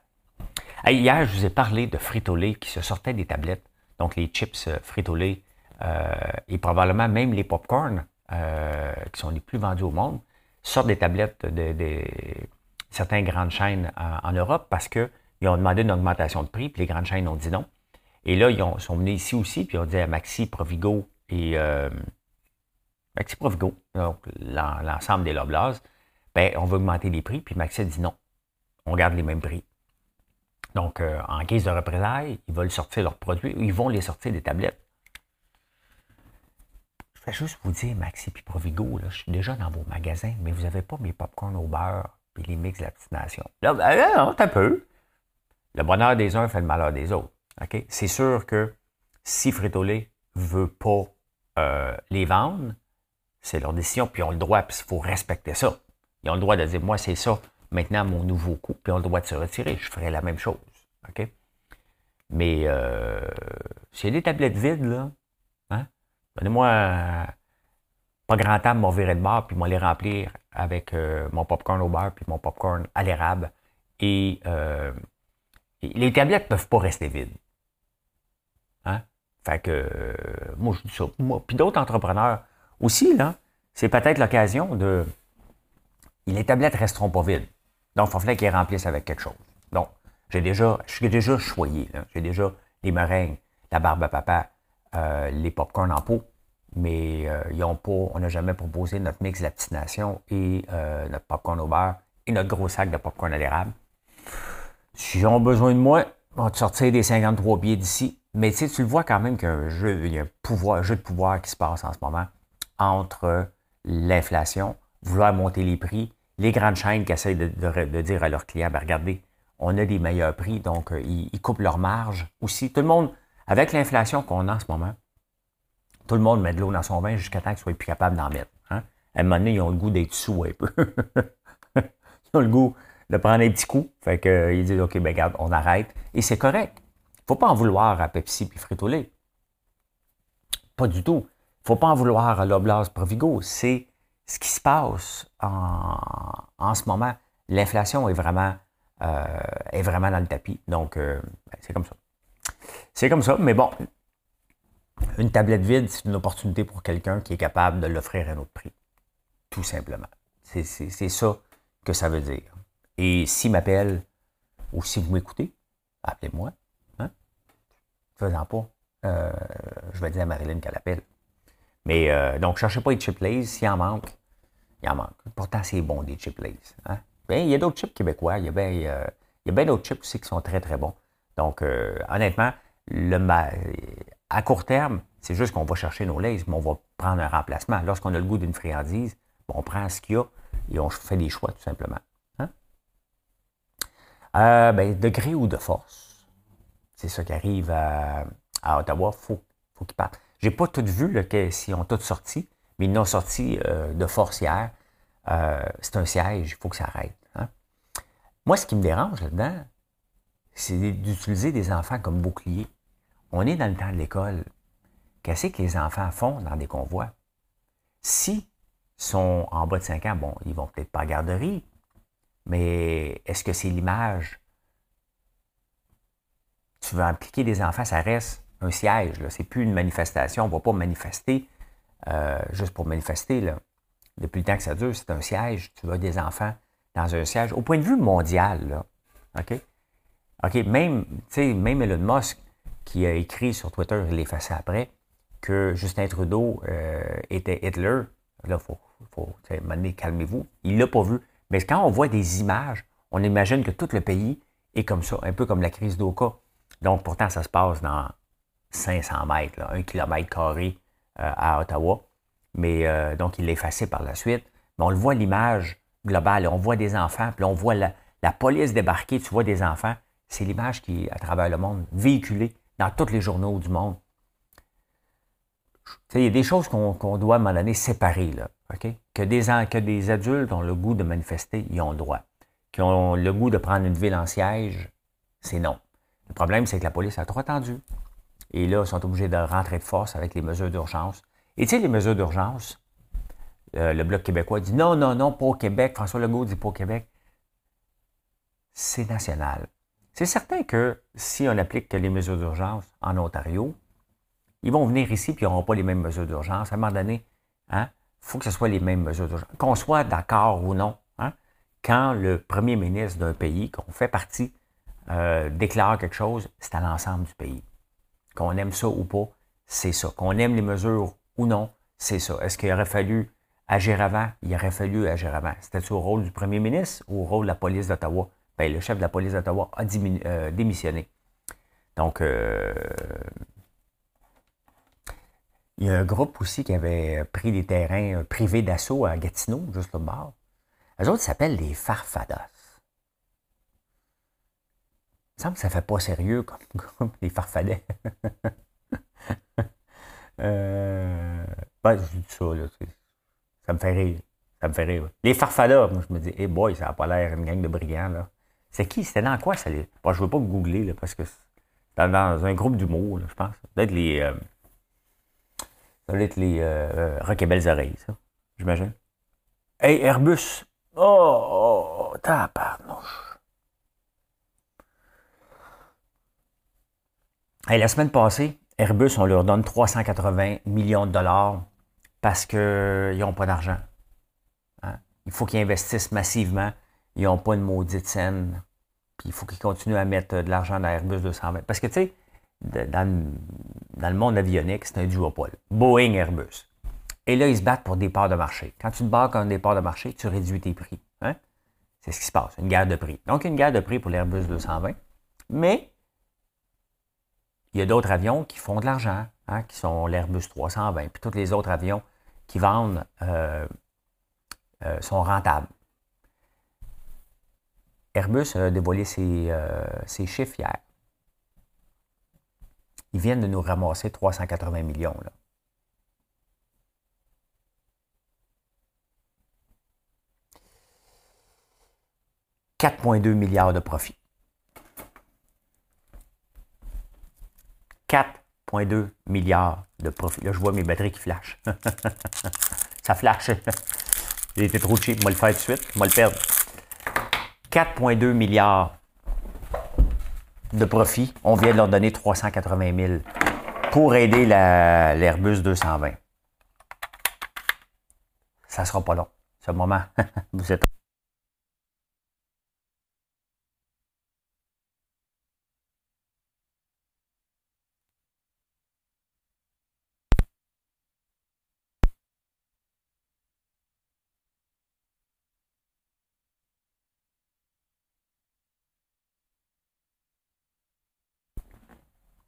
[0.87, 3.67] hier, je vous ai parlé de Frito-Lay qui se sortait des tablettes,
[3.99, 5.43] donc les chips euh, Frito-Lay
[5.83, 6.13] euh,
[6.49, 10.21] et probablement même les popcorn euh, qui sont les plus vendus au monde
[10.63, 12.03] sortent des tablettes de,
[12.91, 15.09] certaines grandes chaînes en, Europe parce qu'ils
[15.49, 17.65] ont demandé une augmentation de prix, puis les grandes chaînes ont dit non.
[18.25, 21.57] Et là, ils sont venus ici aussi, puis ils ont dit à Maxi, Provigo et
[23.17, 25.75] Maxi Provigo, donc l'ensemble des Loblaws,
[26.35, 28.15] ben, on va augmenter les prix, puis Maxi dit non,
[28.87, 29.65] on garde les mêmes prix.
[30.75, 34.33] Donc, euh, en guise de représailles, ils veulent sortir leurs produits, ils vont les sortir
[34.33, 34.81] des tablettes.
[37.15, 40.35] Je vais juste vous dire, Maxi et Provigo, là, je suis déjà dans vos magasins,
[40.41, 42.87] mais vous n'avez pas mes popcorn au beurre et les mix de.
[43.61, 44.87] Là, ben, non, un peu.
[45.75, 47.33] Le bonheur des uns fait le malheur des autres.
[47.89, 48.75] C'est sûr que
[49.23, 51.05] si Frito-Lay veut pas
[51.59, 52.75] euh, les vendre,
[53.41, 55.79] c'est leur décision, puis ils ont le droit, puis il faut respecter ça.
[56.25, 58.93] Ils ont le droit de dire, moi, c'est ça, maintenant, mon nouveau coup, puis ils
[58.93, 59.77] ont le droit de se retirer.
[59.77, 60.59] Je ferai la même chose.
[61.09, 61.29] OK?
[62.31, 63.21] Mais euh,
[63.93, 65.11] s'il des tablettes vides, là,
[65.71, 65.87] hein,
[66.37, 67.27] donnez-moi
[68.27, 71.81] pas grand temps m'en virer de bord, puis moi les remplir avec euh, mon popcorn
[71.81, 73.53] au beurre, puis mon popcorn à l'érable.
[74.01, 74.93] Et, euh,
[75.83, 77.37] les tablettes ne peuvent pas rester vides.
[79.45, 80.15] Fait que,
[80.57, 81.05] moi, je dis ça.
[81.19, 82.43] Moi, puis d'autres entrepreneurs,
[82.81, 83.35] aussi, là,
[83.75, 85.05] c'est peut-être l'occasion de.
[86.27, 87.47] Les tablettes resteront pas vides.
[87.97, 89.35] Donc, il faut qu'ils remplissent avec quelque chose.
[89.73, 89.89] Donc,
[90.31, 91.89] j'ai déjà, je suis déjà choyé.
[92.15, 92.53] J'ai déjà
[92.83, 93.37] les meringues,
[93.71, 94.51] la barbe à papa,
[94.95, 96.25] euh, les popcorn en pot,
[96.77, 100.21] mais euh, ils ont pas, on n'a jamais proposé notre mix de la petite nation
[100.31, 103.73] et euh, notre popcorn au beurre et notre gros sac de popcorn à l'érable.
[104.95, 106.05] S'ils ont besoin de moi,
[106.37, 108.19] on va te sortir des 53 billets d'ici.
[108.35, 111.43] Mais tu le vois quand même qu'il y a un pouvoir, un jeu de pouvoir
[111.43, 112.27] qui se passe en ce moment
[112.79, 113.49] entre
[113.85, 118.71] l'inflation, vouloir monter les prix, les grandes chaînes qui essayent de, dire à leurs clients,
[118.71, 119.23] ben regardez,
[119.59, 122.73] on a des meilleurs prix, donc euh, ils, coupent leur marge aussi.
[122.73, 123.13] Tout le monde,
[123.47, 124.95] avec l'inflation qu'on a en ce moment,
[126.09, 128.17] tout le monde met de l'eau dans son vin jusqu'à temps qu'ils soient plus capables
[128.17, 128.51] d'en mettre.
[128.71, 128.83] Hein.
[129.15, 130.73] À un moment donné, ils ont le goût d'être sous un peu.
[131.77, 132.75] ils ont le goût
[133.11, 133.91] de prendre un petit coup.
[134.01, 135.95] Fait qu'ils euh, disent, OK, ben regarde, on arrête.
[136.15, 136.82] Et c'est correct.
[137.33, 139.11] Faut pas en vouloir à Pepsi puis Frito-Lay.
[140.77, 141.27] Pas du tout
[141.65, 143.41] faut pas en vouloir à l'Oblast Provigo.
[143.41, 143.87] C'est
[144.27, 147.15] ce qui se passe en, ce moment.
[147.49, 148.55] L'inflation est vraiment,
[149.03, 149.41] euh,
[149.73, 150.61] est vraiment dans le tapis.
[150.69, 151.97] Donc, euh, ben, c'est comme ça.
[152.95, 153.71] C'est comme ça, mais bon,
[155.19, 158.39] une tablette vide, c'est une opportunité pour quelqu'un qui est capable de l'offrir à un
[158.39, 158.73] autre prix.
[159.51, 160.09] Tout simplement.
[160.43, 161.39] C'est ça
[161.85, 162.55] que ça veut dire.
[162.99, 164.05] Et s'il m'appelle,
[164.73, 165.55] ou si vous m'écoutez,
[166.03, 166.53] appelez-moi.
[168.23, 168.65] Faisant pas.
[169.05, 169.33] Euh,
[169.95, 171.01] je vais dire à Marilyn qu'elle appelle.
[171.87, 173.43] Mais euh, donc, cherchez pas les chip lays.
[173.43, 174.17] S'il en manque,
[174.81, 175.17] il en manque.
[175.35, 176.55] Pourtant, c'est bon des chip lays.
[176.87, 176.99] Hein?
[177.29, 178.39] Ben, il y a d'autres chips québécois.
[178.39, 178.71] Il y a bien
[179.49, 180.95] euh, d'autres chips aussi qui sont très, très bons.
[181.37, 182.53] Donc, euh, honnêtement,
[182.87, 183.19] le
[184.31, 187.29] à court terme, c'est juste qu'on va chercher nos lays, mais on va prendre un
[187.29, 187.83] remplacement.
[187.83, 189.17] Lorsqu'on a le goût d'une friandise,
[189.49, 190.25] on prend ce qu'il y a
[190.71, 191.99] et on fait des choix, tout simplement.
[192.39, 192.51] Hein?
[194.73, 196.12] ben, de gré ou de force,
[197.03, 198.25] c'est ça qui arrive à,
[198.79, 199.11] Ottawa.
[199.13, 199.43] Il faut,
[199.75, 200.21] faut qu'il parte.
[200.39, 204.07] J'ai pas tout vu là, s'ils ont tous sorti, mais ils n'ont sorti euh, de
[204.07, 204.71] force hier.
[205.29, 207.17] Euh, c'est un siège, il faut que ça arrête.
[207.35, 207.49] Hein.
[208.47, 209.65] Moi, ce qui me dérange là-dedans,
[210.55, 212.69] c'est d'utiliser des enfants comme boucliers.
[213.33, 214.45] On est dans le temps de l'école.
[215.25, 217.11] Qu'est-ce que les enfants font dans des convois?
[218.03, 218.49] Si
[218.97, 221.65] sont en bas de 5 ans, bon, ils vont peut-être pas à garderie,
[222.47, 224.39] mais est-ce que c'est l'image?
[226.83, 229.15] Tu veux impliquer des enfants, ça reste un siège.
[229.29, 230.45] Ce n'est plus une manifestation.
[230.45, 231.49] On ne va pas manifester
[232.09, 233.55] euh, juste pour manifester,
[234.19, 235.73] depuis le temps que ça dure, c'est un siège.
[235.75, 236.55] Tu vois des enfants
[236.95, 237.53] dans un siège.
[237.53, 238.85] Au point de vue mondial, là,
[239.39, 239.59] OK?
[240.45, 241.05] OK, même,
[241.37, 242.39] même Elon Musk,
[242.85, 244.91] qui a écrit sur Twitter, il l'effaçait après,
[245.41, 248.03] que Justin Trudeau euh, était Hitler.
[248.45, 248.79] Là, il faut,
[249.13, 249.37] faut
[249.97, 250.47] calmez-vous.
[250.65, 251.21] Il ne l'a pas vu.
[251.51, 254.41] Mais quand on voit des images, on imagine que tout le pays
[254.75, 256.33] est comme ça, un peu comme la crise d'Oka.
[256.83, 258.09] Donc, pourtant, ça se passe dans
[258.71, 260.79] 500 mètres, là, un kilomètre carré
[261.21, 262.03] euh, à Ottawa.
[262.55, 264.45] Mais euh, donc, il l'a effacé par la suite.
[264.79, 266.47] Mais on le voit l'image globale.
[266.49, 267.93] On voit des enfants, puis on voit la,
[268.39, 269.95] police débarquer, tu vois des enfants.
[270.29, 273.97] C'est l'image qui, à travers le monde, véhiculée dans tous les journaux du monde.
[276.15, 278.31] il y a des choses qu'on doit, à un moment donné, séparer.
[279.15, 282.21] Que, des, que des adultes ont le goût de manifester, ils ont le droit.
[282.73, 284.89] Qui ont le goût de prendre une ville en siège,
[285.43, 285.79] c'est non.
[286.29, 287.79] Le problème, c'est que la police a trop attendu.
[288.53, 291.23] Et là, ils sont obligés de rentrer de force avec les mesures d'urgence.
[291.57, 292.83] Et tu sais, les mesures d'urgence,
[293.77, 295.95] euh, le Bloc québécois dit non, non, non, pas au Québec.
[295.95, 297.09] François Legault dit pas au Québec.
[298.75, 299.69] C'est national.
[300.13, 303.75] C'est certain que si on applique les mesures d'urgence en Ontario,
[304.63, 306.73] ils vont venir ici et ils n'auront pas les mêmes mesures d'urgence.
[306.73, 307.27] À un moment donné,
[307.71, 309.49] il hein, faut que ce soit les mêmes mesures d'urgence.
[309.59, 311.33] Qu'on soit d'accord ou non, hein,
[311.83, 314.55] quand le premier ministre d'un pays, qu'on fait partie,
[315.11, 317.65] euh, déclare quelque chose, c'est à l'ensemble du pays.
[318.35, 319.29] Qu'on aime ça ou pas,
[319.67, 320.09] c'est ça.
[320.17, 322.39] Qu'on aime les mesures ou non, c'est ça.
[322.43, 323.31] Est-ce qu'il aurait fallu
[323.69, 324.29] agir avant?
[324.43, 325.55] Il aurait fallu agir avant.
[325.61, 328.29] C'était au rôle du premier ministre ou au rôle de la police d'Ottawa?
[328.59, 331.09] Ben, le chef de la police d'Ottawa a euh, démissionné.
[331.97, 332.73] Donc, euh,
[335.79, 339.65] il y a un groupe aussi qui avait pris des terrains privés d'assaut à Gatineau,
[339.75, 340.33] juste là-bas.
[340.99, 342.52] Les autres s'appellent les Farfadas.
[345.51, 347.85] Me ça fait pas sérieux comme, les farfadets.
[350.41, 351.45] euh,
[351.83, 352.67] ben, ça, là.
[353.67, 354.19] Ça me fait rire.
[354.61, 355.09] Ça me fait rire.
[355.25, 357.69] Les farfadas, moi, je me dis, hey boy, ça n'a pas l'air une gang de
[357.69, 358.29] brigands, là.
[358.71, 359.05] C'est qui?
[359.05, 359.71] C'était dans quoi, ça?
[360.03, 361.35] Bon, je veux pas googler, là, parce que c'est
[361.97, 363.55] dans, un groupe d'humour, je pense.
[363.55, 364.21] Ça doit être les...
[364.21, 364.35] Euh,
[366.07, 368.15] ça doit être les euh, Rock et Belles Oreilles, ça,
[368.59, 368.93] j'imagine.
[369.81, 370.65] Hey, Airbus!
[370.95, 373.03] Oh, oh, oh
[377.63, 377.81] tabarnouche!
[377.81, 381.65] la semaine passée, Airbus, on leur donne 380 millions de dollars
[382.21, 383.79] parce qu'ils n'ont pas d'argent.
[384.83, 384.99] Hein?
[385.27, 386.73] Il faut qu'ils investissent massivement.
[387.17, 388.63] Ils n'ont pas une maudite scène.
[389.19, 391.63] Puis il faut qu'ils continuent à mettre de l'argent dans Airbus 220.
[391.67, 392.13] Parce que, tu sais,
[392.63, 393.33] dans,
[393.99, 395.53] le monde avionique, c'est un duopole.
[395.71, 396.69] Boeing, Airbus.
[397.27, 398.75] Et là, ils se battent pour des parts de marché.
[398.81, 400.99] Quand tu te bats comme des parts de marché, tu réduis tes prix.
[401.21, 401.37] Hein?
[402.01, 403.21] C'est ce qui se passe, une guerre de prix.
[403.27, 404.95] Donc, une guerre de prix pour l'Airbus 220.
[405.51, 405.92] Mais
[407.73, 411.21] il y a d'autres avions qui font de l'argent, hein, qui sont l'Airbus 320, puis
[411.21, 412.03] tous les autres avions
[412.47, 413.67] qui vendent euh,
[414.85, 415.69] euh, sont rentables.
[418.15, 420.77] Airbus a dévoilé ses, euh, ses, chiffres hier.
[423.15, 425.17] Ils viennent de nous ramasser 380 millions.
[425.23, 425.33] Là.
[432.83, 434.17] «4,2 milliards de profit.
[438.13, 440.43] 4,2 milliards de profit.
[440.43, 441.59] Là, je vois mes batteries qui flashent.
[443.03, 443.51] Ça flash.
[444.57, 445.23] J'ai été trop cheap.
[445.23, 445.97] Moi le faire tout de suite.
[445.97, 446.37] Moi le perdre.
[447.71, 448.99] 4,2 milliards
[450.75, 451.33] de profit.
[451.43, 453.21] On vient de leur donner 380 000
[453.91, 456.13] pour aider l'Airbus 220.
[458.69, 459.29] Ça sera pas long.
[459.65, 460.03] Ce moment,
[460.53, 460.85] vous êtes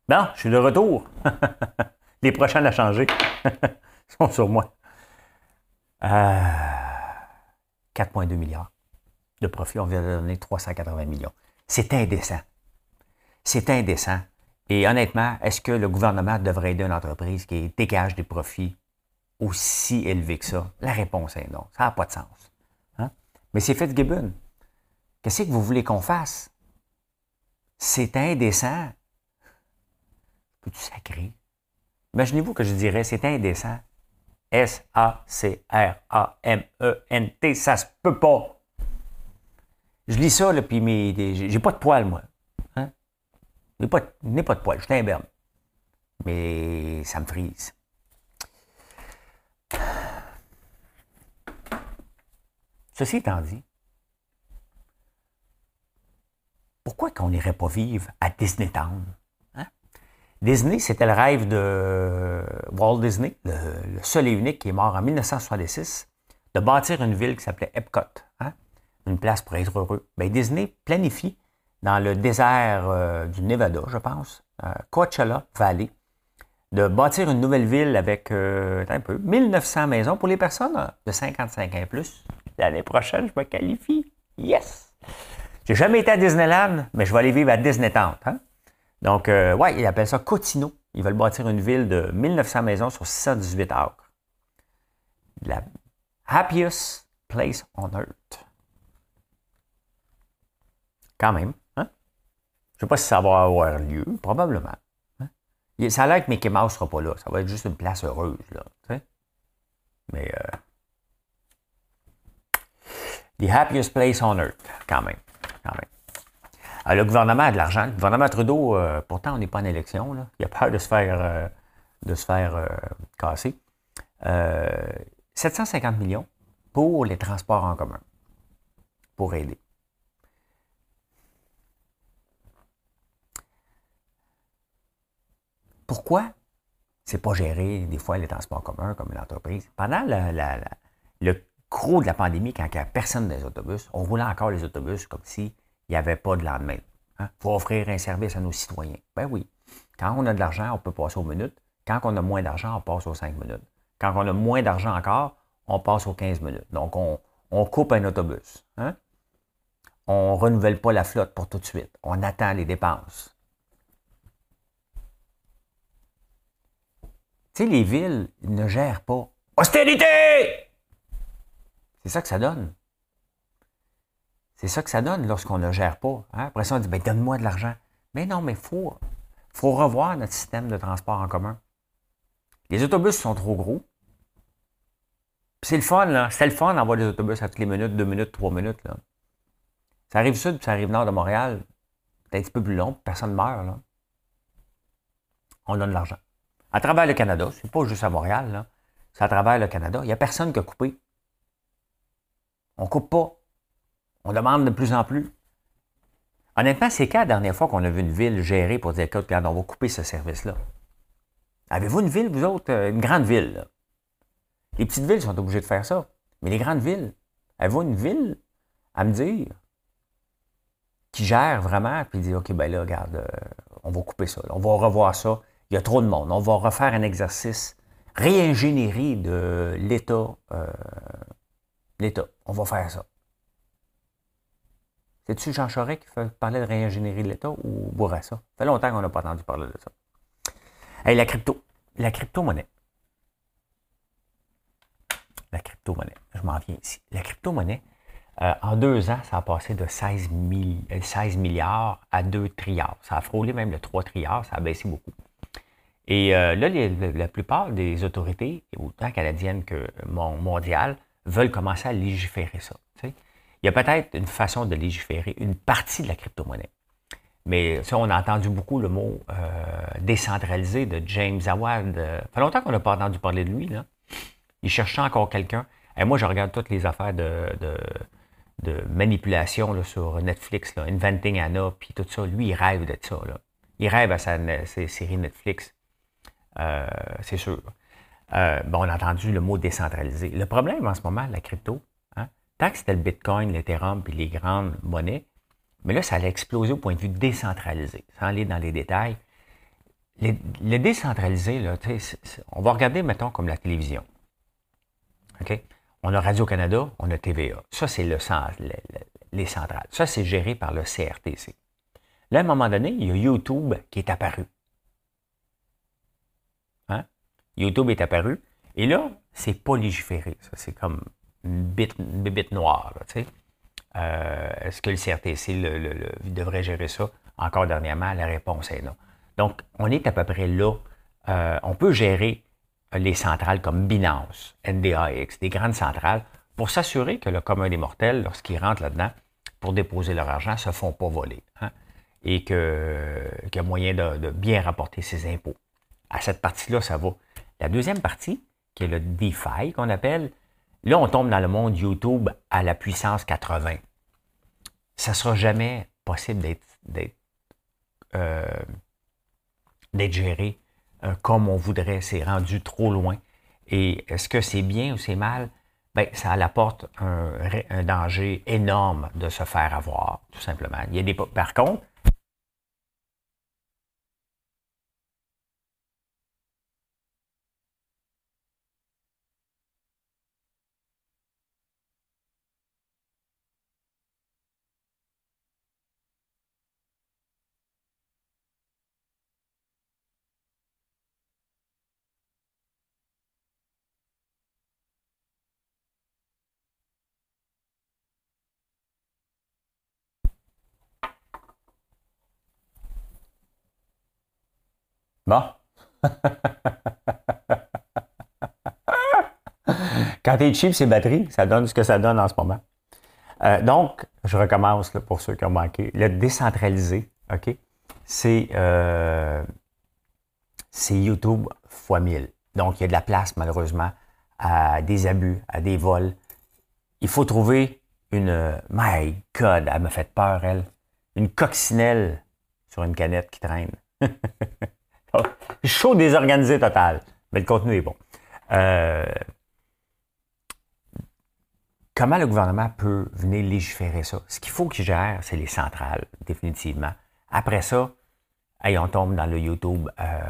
[0.08, 1.08] Non, je suis de retour.
[2.22, 3.06] Les prochains à changer
[4.18, 4.74] sont sur moi.
[6.02, 8.70] 4,2 euh, milliards
[9.40, 9.78] de profit.
[9.78, 11.32] On vient de donner 380 millions.
[11.66, 12.40] C'est indécent.
[13.42, 14.20] C'est indécent.
[14.68, 18.76] Et honnêtement, est-ce que le gouvernement devrait aider une entreprise qui dégage des profits
[19.38, 20.72] aussi élevés que ça?
[20.80, 21.66] La réponse est non.
[21.76, 22.52] Ça n'a pas de sens.
[22.98, 23.10] Hein?
[23.52, 24.32] Mais c'est Fitzgibbon.
[25.22, 26.50] Qu'est-ce que vous voulez qu'on fasse?
[27.78, 28.90] C'est indécent.
[30.64, 31.32] Peux-tu?
[32.14, 33.78] Imaginez-vous que je dirais c'est indécent.
[34.50, 35.54] S-A-C-R-A-M-E-N-T,
[37.54, 38.60] ça se peut pas.
[40.06, 40.78] Je lis ça, là, puis
[41.34, 42.22] j'ai pas de poils, moi.
[42.76, 42.92] Hein?
[43.80, 45.24] J'ai pas, pas de poils, je suis un berbe.
[46.24, 47.74] Mais ça me frise.
[52.92, 53.64] Ceci étant dit,
[56.84, 59.04] pourquoi qu'on n'irait pas vivre à Disney Town?
[59.04, 59.14] Hein?
[60.44, 63.54] Disney, c'était le rêve de Walt Disney, le,
[64.02, 66.06] seul et unique qui est mort en 1966,
[66.54, 68.00] de bâtir une ville qui s'appelait Epcot,
[68.40, 68.52] hein?
[69.06, 70.06] une place pour être heureux.
[70.18, 71.38] Bien, Disney planifie
[71.82, 75.88] dans le désert euh, du Nevada, je pense, euh, Coachella Valley,
[76.72, 81.10] de bâtir une nouvelle ville avec euh, un peu 1900 maisons pour les personnes de
[81.10, 82.22] 55 ans et plus.
[82.58, 84.12] L'année prochaine, je me qualifie.
[84.36, 84.92] Yes!
[85.64, 88.16] J'ai jamais été à Disneyland, mais je vais aller vivre à Disneyland.
[88.26, 88.40] Hein?
[89.04, 90.72] Donc, euh, ouais, ils appellent ça Cotino.
[90.94, 94.10] Ils veulent bâtir une ville de 1900 maisons sur 618 acres.
[95.42, 95.62] La
[96.26, 98.46] happiest place on earth.
[101.18, 101.52] Quand même.
[101.76, 101.88] Hein?
[102.72, 104.74] Je ne sais pas si ça va avoir lieu, probablement.
[105.90, 107.14] Ça a l'air que Mickey Mouse ne sera pas là.
[107.18, 108.38] Ça va être juste une place heureuse.
[108.52, 108.64] Là,
[110.12, 110.56] Mais euh,
[113.38, 115.18] The happiest place on earth, quand même.
[115.64, 115.93] Quand même.
[116.86, 117.86] Euh, le gouvernement a de l'argent.
[117.86, 120.26] Le gouvernement Trudeau, euh, pourtant, on n'est pas en élection.
[120.38, 121.50] Il a peur de se faire,
[122.04, 122.68] de se faire
[123.18, 123.58] casser.
[125.34, 126.26] 750 millions
[126.72, 128.00] pour les transports en commun.
[129.16, 129.58] Pour aider.
[135.86, 136.32] Pourquoi
[137.04, 139.68] c'est pas géré des fois les transports communs comme une entreprise?
[139.76, 140.04] Pendant
[141.20, 141.34] le
[141.70, 144.50] gros de la pandémie, quand il n'y a personne dans les autobus, on roulait encore
[144.50, 145.20] les autobus comme
[145.86, 146.78] s'il n'y avait pas de lendemain.
[147.20, 147.30] Il hein?
[147.40, 148.96] faut offrir un service à nos citoyens.
[149.14, 149.48] Ben oui.
[149.98, 151.56] Quand on a de l'argent, on peut passer aux minutes.
[151.86, 153.62] Quand on a moins d'argent, on passe aux 5 minutes.
[153.98, 156.66] Quand on a moins d'argent encore, on passe aux 15 minutes.
[156.72, 157.20] Donc, on,
[157.66, 158.66] coupe un autobus.
[158.76, 158.96] Hein?
[160.06, 161.96] On ne renouvelle pas la flotte pour tout de suite.
[162.02, 163.36] On attend les dépenses.
[167.54, 169.28] Tu sais, les villes ne gèrent pas.
[169.56, 170.04] Austérité!
[172.02, 172.74] C'est ça que ça donne.
[174.64, 176.24] C'est ça que ça donne lorsqu'on ne gère pas.
[176.32, 176.46] Hein?
[176.46, 177.74] Après ça, on dit ben, donne-moi de l'argent.
[178.14, 178.96] Mais non, mais il faut,
[179.52, 181.60] faut revoir notre système de transport en commun.
[182.70, 183.84] Les autobus sont trop gros.
[185.60, 186.30] C'est le fun, là.
[186.30, 188.82] C'est le fun d'avoir des autobus à toutes les minutes, deux minutes, trois minutes.
[188.84, 188.96] Là.
[190.10, 191.62] Ça arrive sud, puis ça arrive nord de Montréal.
[192.24, 193.66] C'est un petit peu plus long, personne ne meurt.
[193.66, 193.78] Là.
[195.66, 196.16] On donne de l'argent
[196.72, 198.66] à travers le Canada, c'est pas juste à Montréal,
[199.12, 200.00] c'est à travers le Canada.
[200.02, 200.98] Il n'y a personne qui a coupé.
[202.78, 203.36] On coupe pas.
[204.24, 205.30] On demande de plus en plus.
[206.56, 209.30] Honnêtement, c'est quand la dernière fois qu'on a vu une ville gérée pour dire, écoute,
[209.30, 210.54] on va couper ce service-là?
[211.70, 213.66] Avez-vous une ville, vous autres, euh, une grande ville?
[214.78, 216.08] Les petites villes sont obligées de faire ça.
[216.42, 217.14] Mais les grandes villes,
[217.58, 218.38] avez-vous une ville
[218.94, 219.48] à me dire
[221.10, 223.26] qui gère vraiment, puis dit, OK, ben là, regarde, euh,
[223.82, 226.30] on va couper ça, on va revoir ça il y a trop de monde.
[226.30, 227.76] On va refaire un exercice
[228.14, 230.36] réingénierie de l'État.
[230.52, 230.66] Euh,
[232.00, 232.26] L'État.
[232.46, 233.06] On va faire ça.
[235.26, 236.08] C'est-tu Jean Charest qui
[236.38, 238.36] parler de réingénierie de l'État ou Bourassa?
[238.36, 238.42] Ça?
[238.58, 239.90] Fait longtemps qu'on n'a pas entendu parler de ça.
[241.12, 241.62] La crypto.
[241.96, 242.66] La crypto-monnaie.
[245.52, 246.14] La crypto-monnaie.
[246.34, 247.00] Je m'en viens ici.
[247.12, 247.82] La crypto-monnaie,
[248.42, 250.28] euh, en deux ans, ça a passé de 16,
[251.00, 252.96] 16 milliards à 2 trilliards.
[253.02, 255.12] Ça a frôlé même le 3 trilliards, ça a baissé beaucoup.
[256.06, 262.60] Et euh, là, la plupart des autorités, autant canadiennes que mondiales, veulent commencer à légiférer
[262.60, 262.76] ça.
[263.64, 266.68] Il y a peut-être une façon de légiférer une partie de la crypto-monnaie.
[267.46, 269.34] Mais ça, on a entendu beaucoup le mot euh,
[270.00, 271.96] décentralisé de James Awad.
[271.96, 273.66] Euh, ça fait longtemps qu'on n'a pas entendu parler de lui.
[273.68, 273.86] Là.
[274.62, 275.64] Il cherchait encore quelqu'un.
[275.96, 277.48] Et moi, je regarde toutes les affaires de,
[278.90, 282.26] manipulation sur Netflix, Inventing Anna, puis tout ça.
[282.26, 283.18] Lui, il rêve de ça.
[283.78, 285.74] Il rêve à sa, ses séries Netflix.
[286.60, 286.86] Euh,
[287.22, 287.62] c'est sûr.
[288.30, 290.28] Bon, on a entendu le mot décentralisé.
[290.28, 291.80] Le problème en ce moment, la crypto,
[292.58, 295.26] tant que c'était le Bitcoin, l'Ethereum et les grandes monnaies,
[295.84, 298.04] mais là, ça allait exploser au point de vue décentralisé.
[298.18, 299.16] Sans aller dans les détails,
[300.20, 301.62] le décentralisé,
[302.52, 304.04] on va regarder, mettons, comme la télévision.
[305.40, 305.60] OK?
[306.02, 307.62] On a Radio-Canada, on a TVA.
[307.70, 308.18] Ça, c'est le,
[309.32, 309.86] les centrales.
[309.90, 311.54] Ça, c'est géré par le CRTC.
[312.30, 314.44] Là, à un moment donné, il y a YouTube qui est apparu.
[317.56, 318.42] YouTube est apparu.
[318.76, 320.36] Et là, c'est pas légiféré.
[320.54, 321.02] c'est comme
[321.44, 322.94] une bite, noire.
[323.96, 325.54] Euh, est-ce que le CRTC
[326.24, 327.10] devrait gérer ça?
[327.36, 328.96] Encore dernièrement, la réponse est non.
[329.36, 330.72] Donc, on est à peu près là.
[331.28, 332.42] Euh, on peut gérer
[332.92, 336.24] les centrales comme Binance, NDAX, des grandes centrales,
[336.56, 339.10] pour s'assurer que le commun des mortels, lorsqu'ils rentrent là-dedans
[339.58, 341.42] pour déposer leur argent, ne se font pas voler.
[341.60, 341.70] Hein,
[342.22, 345.56] et qu'il y a moyen de, de bien rapporter ses impôts.
[346.10, 347.10] À cette partie-là, ça va.
[347.60, 348.42] La deuxième partie,
[348.74, 350.30] qui est le DeFi qu'on appelle.
[350.84, 353.76] Là, on tombe dans le monde YouTube à la puissance 80.
[354.96, 357.16] Ça ne sera jamais possible d'être
[358.14, 358.46] euh,
[359.94, 360.60] géré
[361.02, 362.02] euh, comme on voudrait.
[362.02, 363.16] C'est rendu trop loin.
[363.66, 365.48] Et est-ce que c'est bien ou c'est mal?
[365.94, 367.32] Ben, ça apporte un,
[367.70, 370.78] un, danger énorme de se faire avoir, tout simplement.
[370.88, 371.82] Il y a des, par contre,
[410.24, 412.60] Quand tu es cheap, c'est batterie, ça donne ce que ça donne en ce moment.
[413.42, 415.90] Euh, donc, je recommence pour ceux qui ont manqué.
[415.94, 417.56] Le décentralisé, OK,
[418.04, 419.44] c'est euh,
[420.90, 422.32] YouTube x 1000.
[422.54, 423.90] Donc, il y a de la place, malheureusement,
[424.38, 426.14] à des abus, à des vols.
[427.00, 427.82] Il faut trouver
[428.12, 428.60] une.
[428.70, 430.64] My God, elle me fait peur, elle.
[431.16, 432.24] Une coccinelle
[432.70, 433.70] sur une canette qui traîne.
[435.64, 437.02] Chaud désorganisé total.
[437.32, 437.96] Mais le contenu est bon.
[438.52, 439.04] Euh,
[441.94, 444.22] comment le gouvernement peut venir légiférer ça?
[444.28, 446.92] Ce qu'il faut qu'il gère, c'est les centrales, définitivement.
[447.30, 447.90] Après ça,
[448.64, 450.22] on tombe dans le YouTube euh,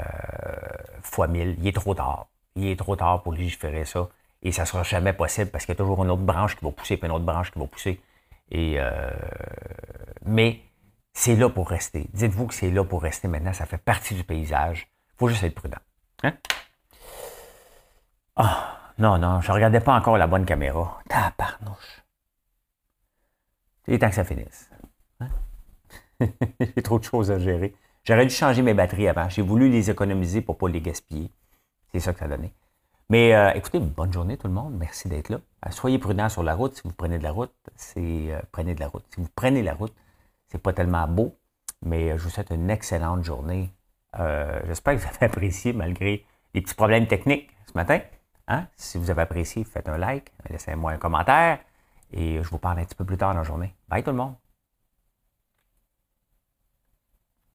[1.02, 1.56] fois 1000.
[1.58, 2.26] Il est trop tard.
[2.56, 4.08] Il est trop tard pour légiférer ça.
[4.42, 6.64] Et ça ne sera jamais possible parce qu'il y a toujours une autre branche qui
[6.64, 8.00] va pousser, puis une autre branche qui va pousser.
[8.50, 9.10] Et, euh,
[10.26, 10.60] mais
[11.14, 12.08] c'est là pour rester.
[12.12, 13.52] Dites-vous que c'est là pour rester maintenant.
[13.52, 14.88] Ça fait partie du paysage.
[15.14, 15.78] Il faut juste être prudent.
[16.24, 16.32] Hein?
[18.36, 21.00] Ah, non, non, je ne regardais pas encore la bonne caméra.
[21.08, 22.02] Tabarnouche.
[23.86, 24.70] Il est temps que ça finisse.
[25.20, 25.28] Hein?
[26.60, 27.74] J'ai trop de choses à gérer.
[28.02, 29.28] J'aurais dû changer mes batteries avant.
[29.28, 31.30] J'ai voulu les économiser pour ne pas les gaspiller.
[31.92, 32.52] C'est ça que ça donné.
[33.08, 34.74] Mais euh, écoutez, bonne journée tout le monde.
[34.78, 35.38] Merci d'être là.
[35.66, 36.74] Euh, soyez prudents sur la route.
[36.74, 39.04] Si vous prenez de la route, c'est euh, prenez de la route.
[39.14, 39.94] Si vous prenez la route,
[40.54, 41.36] c'est pas tellement beau,
[41.82, 43.72] mais je vous souhaite une excellente journée.
[44.66, 46.24] J'espère que vous avez apprécié malgré
[46.54, 47.98] les petits problèmes techniques ce matin.
[48.46, 48.68] Hein?
[48.76, 51.58] Si vous avez apprécié, faites un like, laissez-moi un commentaire
[52.12, 53.74] et je vous parle un petit peu plus tard dans la journée.
[53.88, 54.43] Bye tout le monde!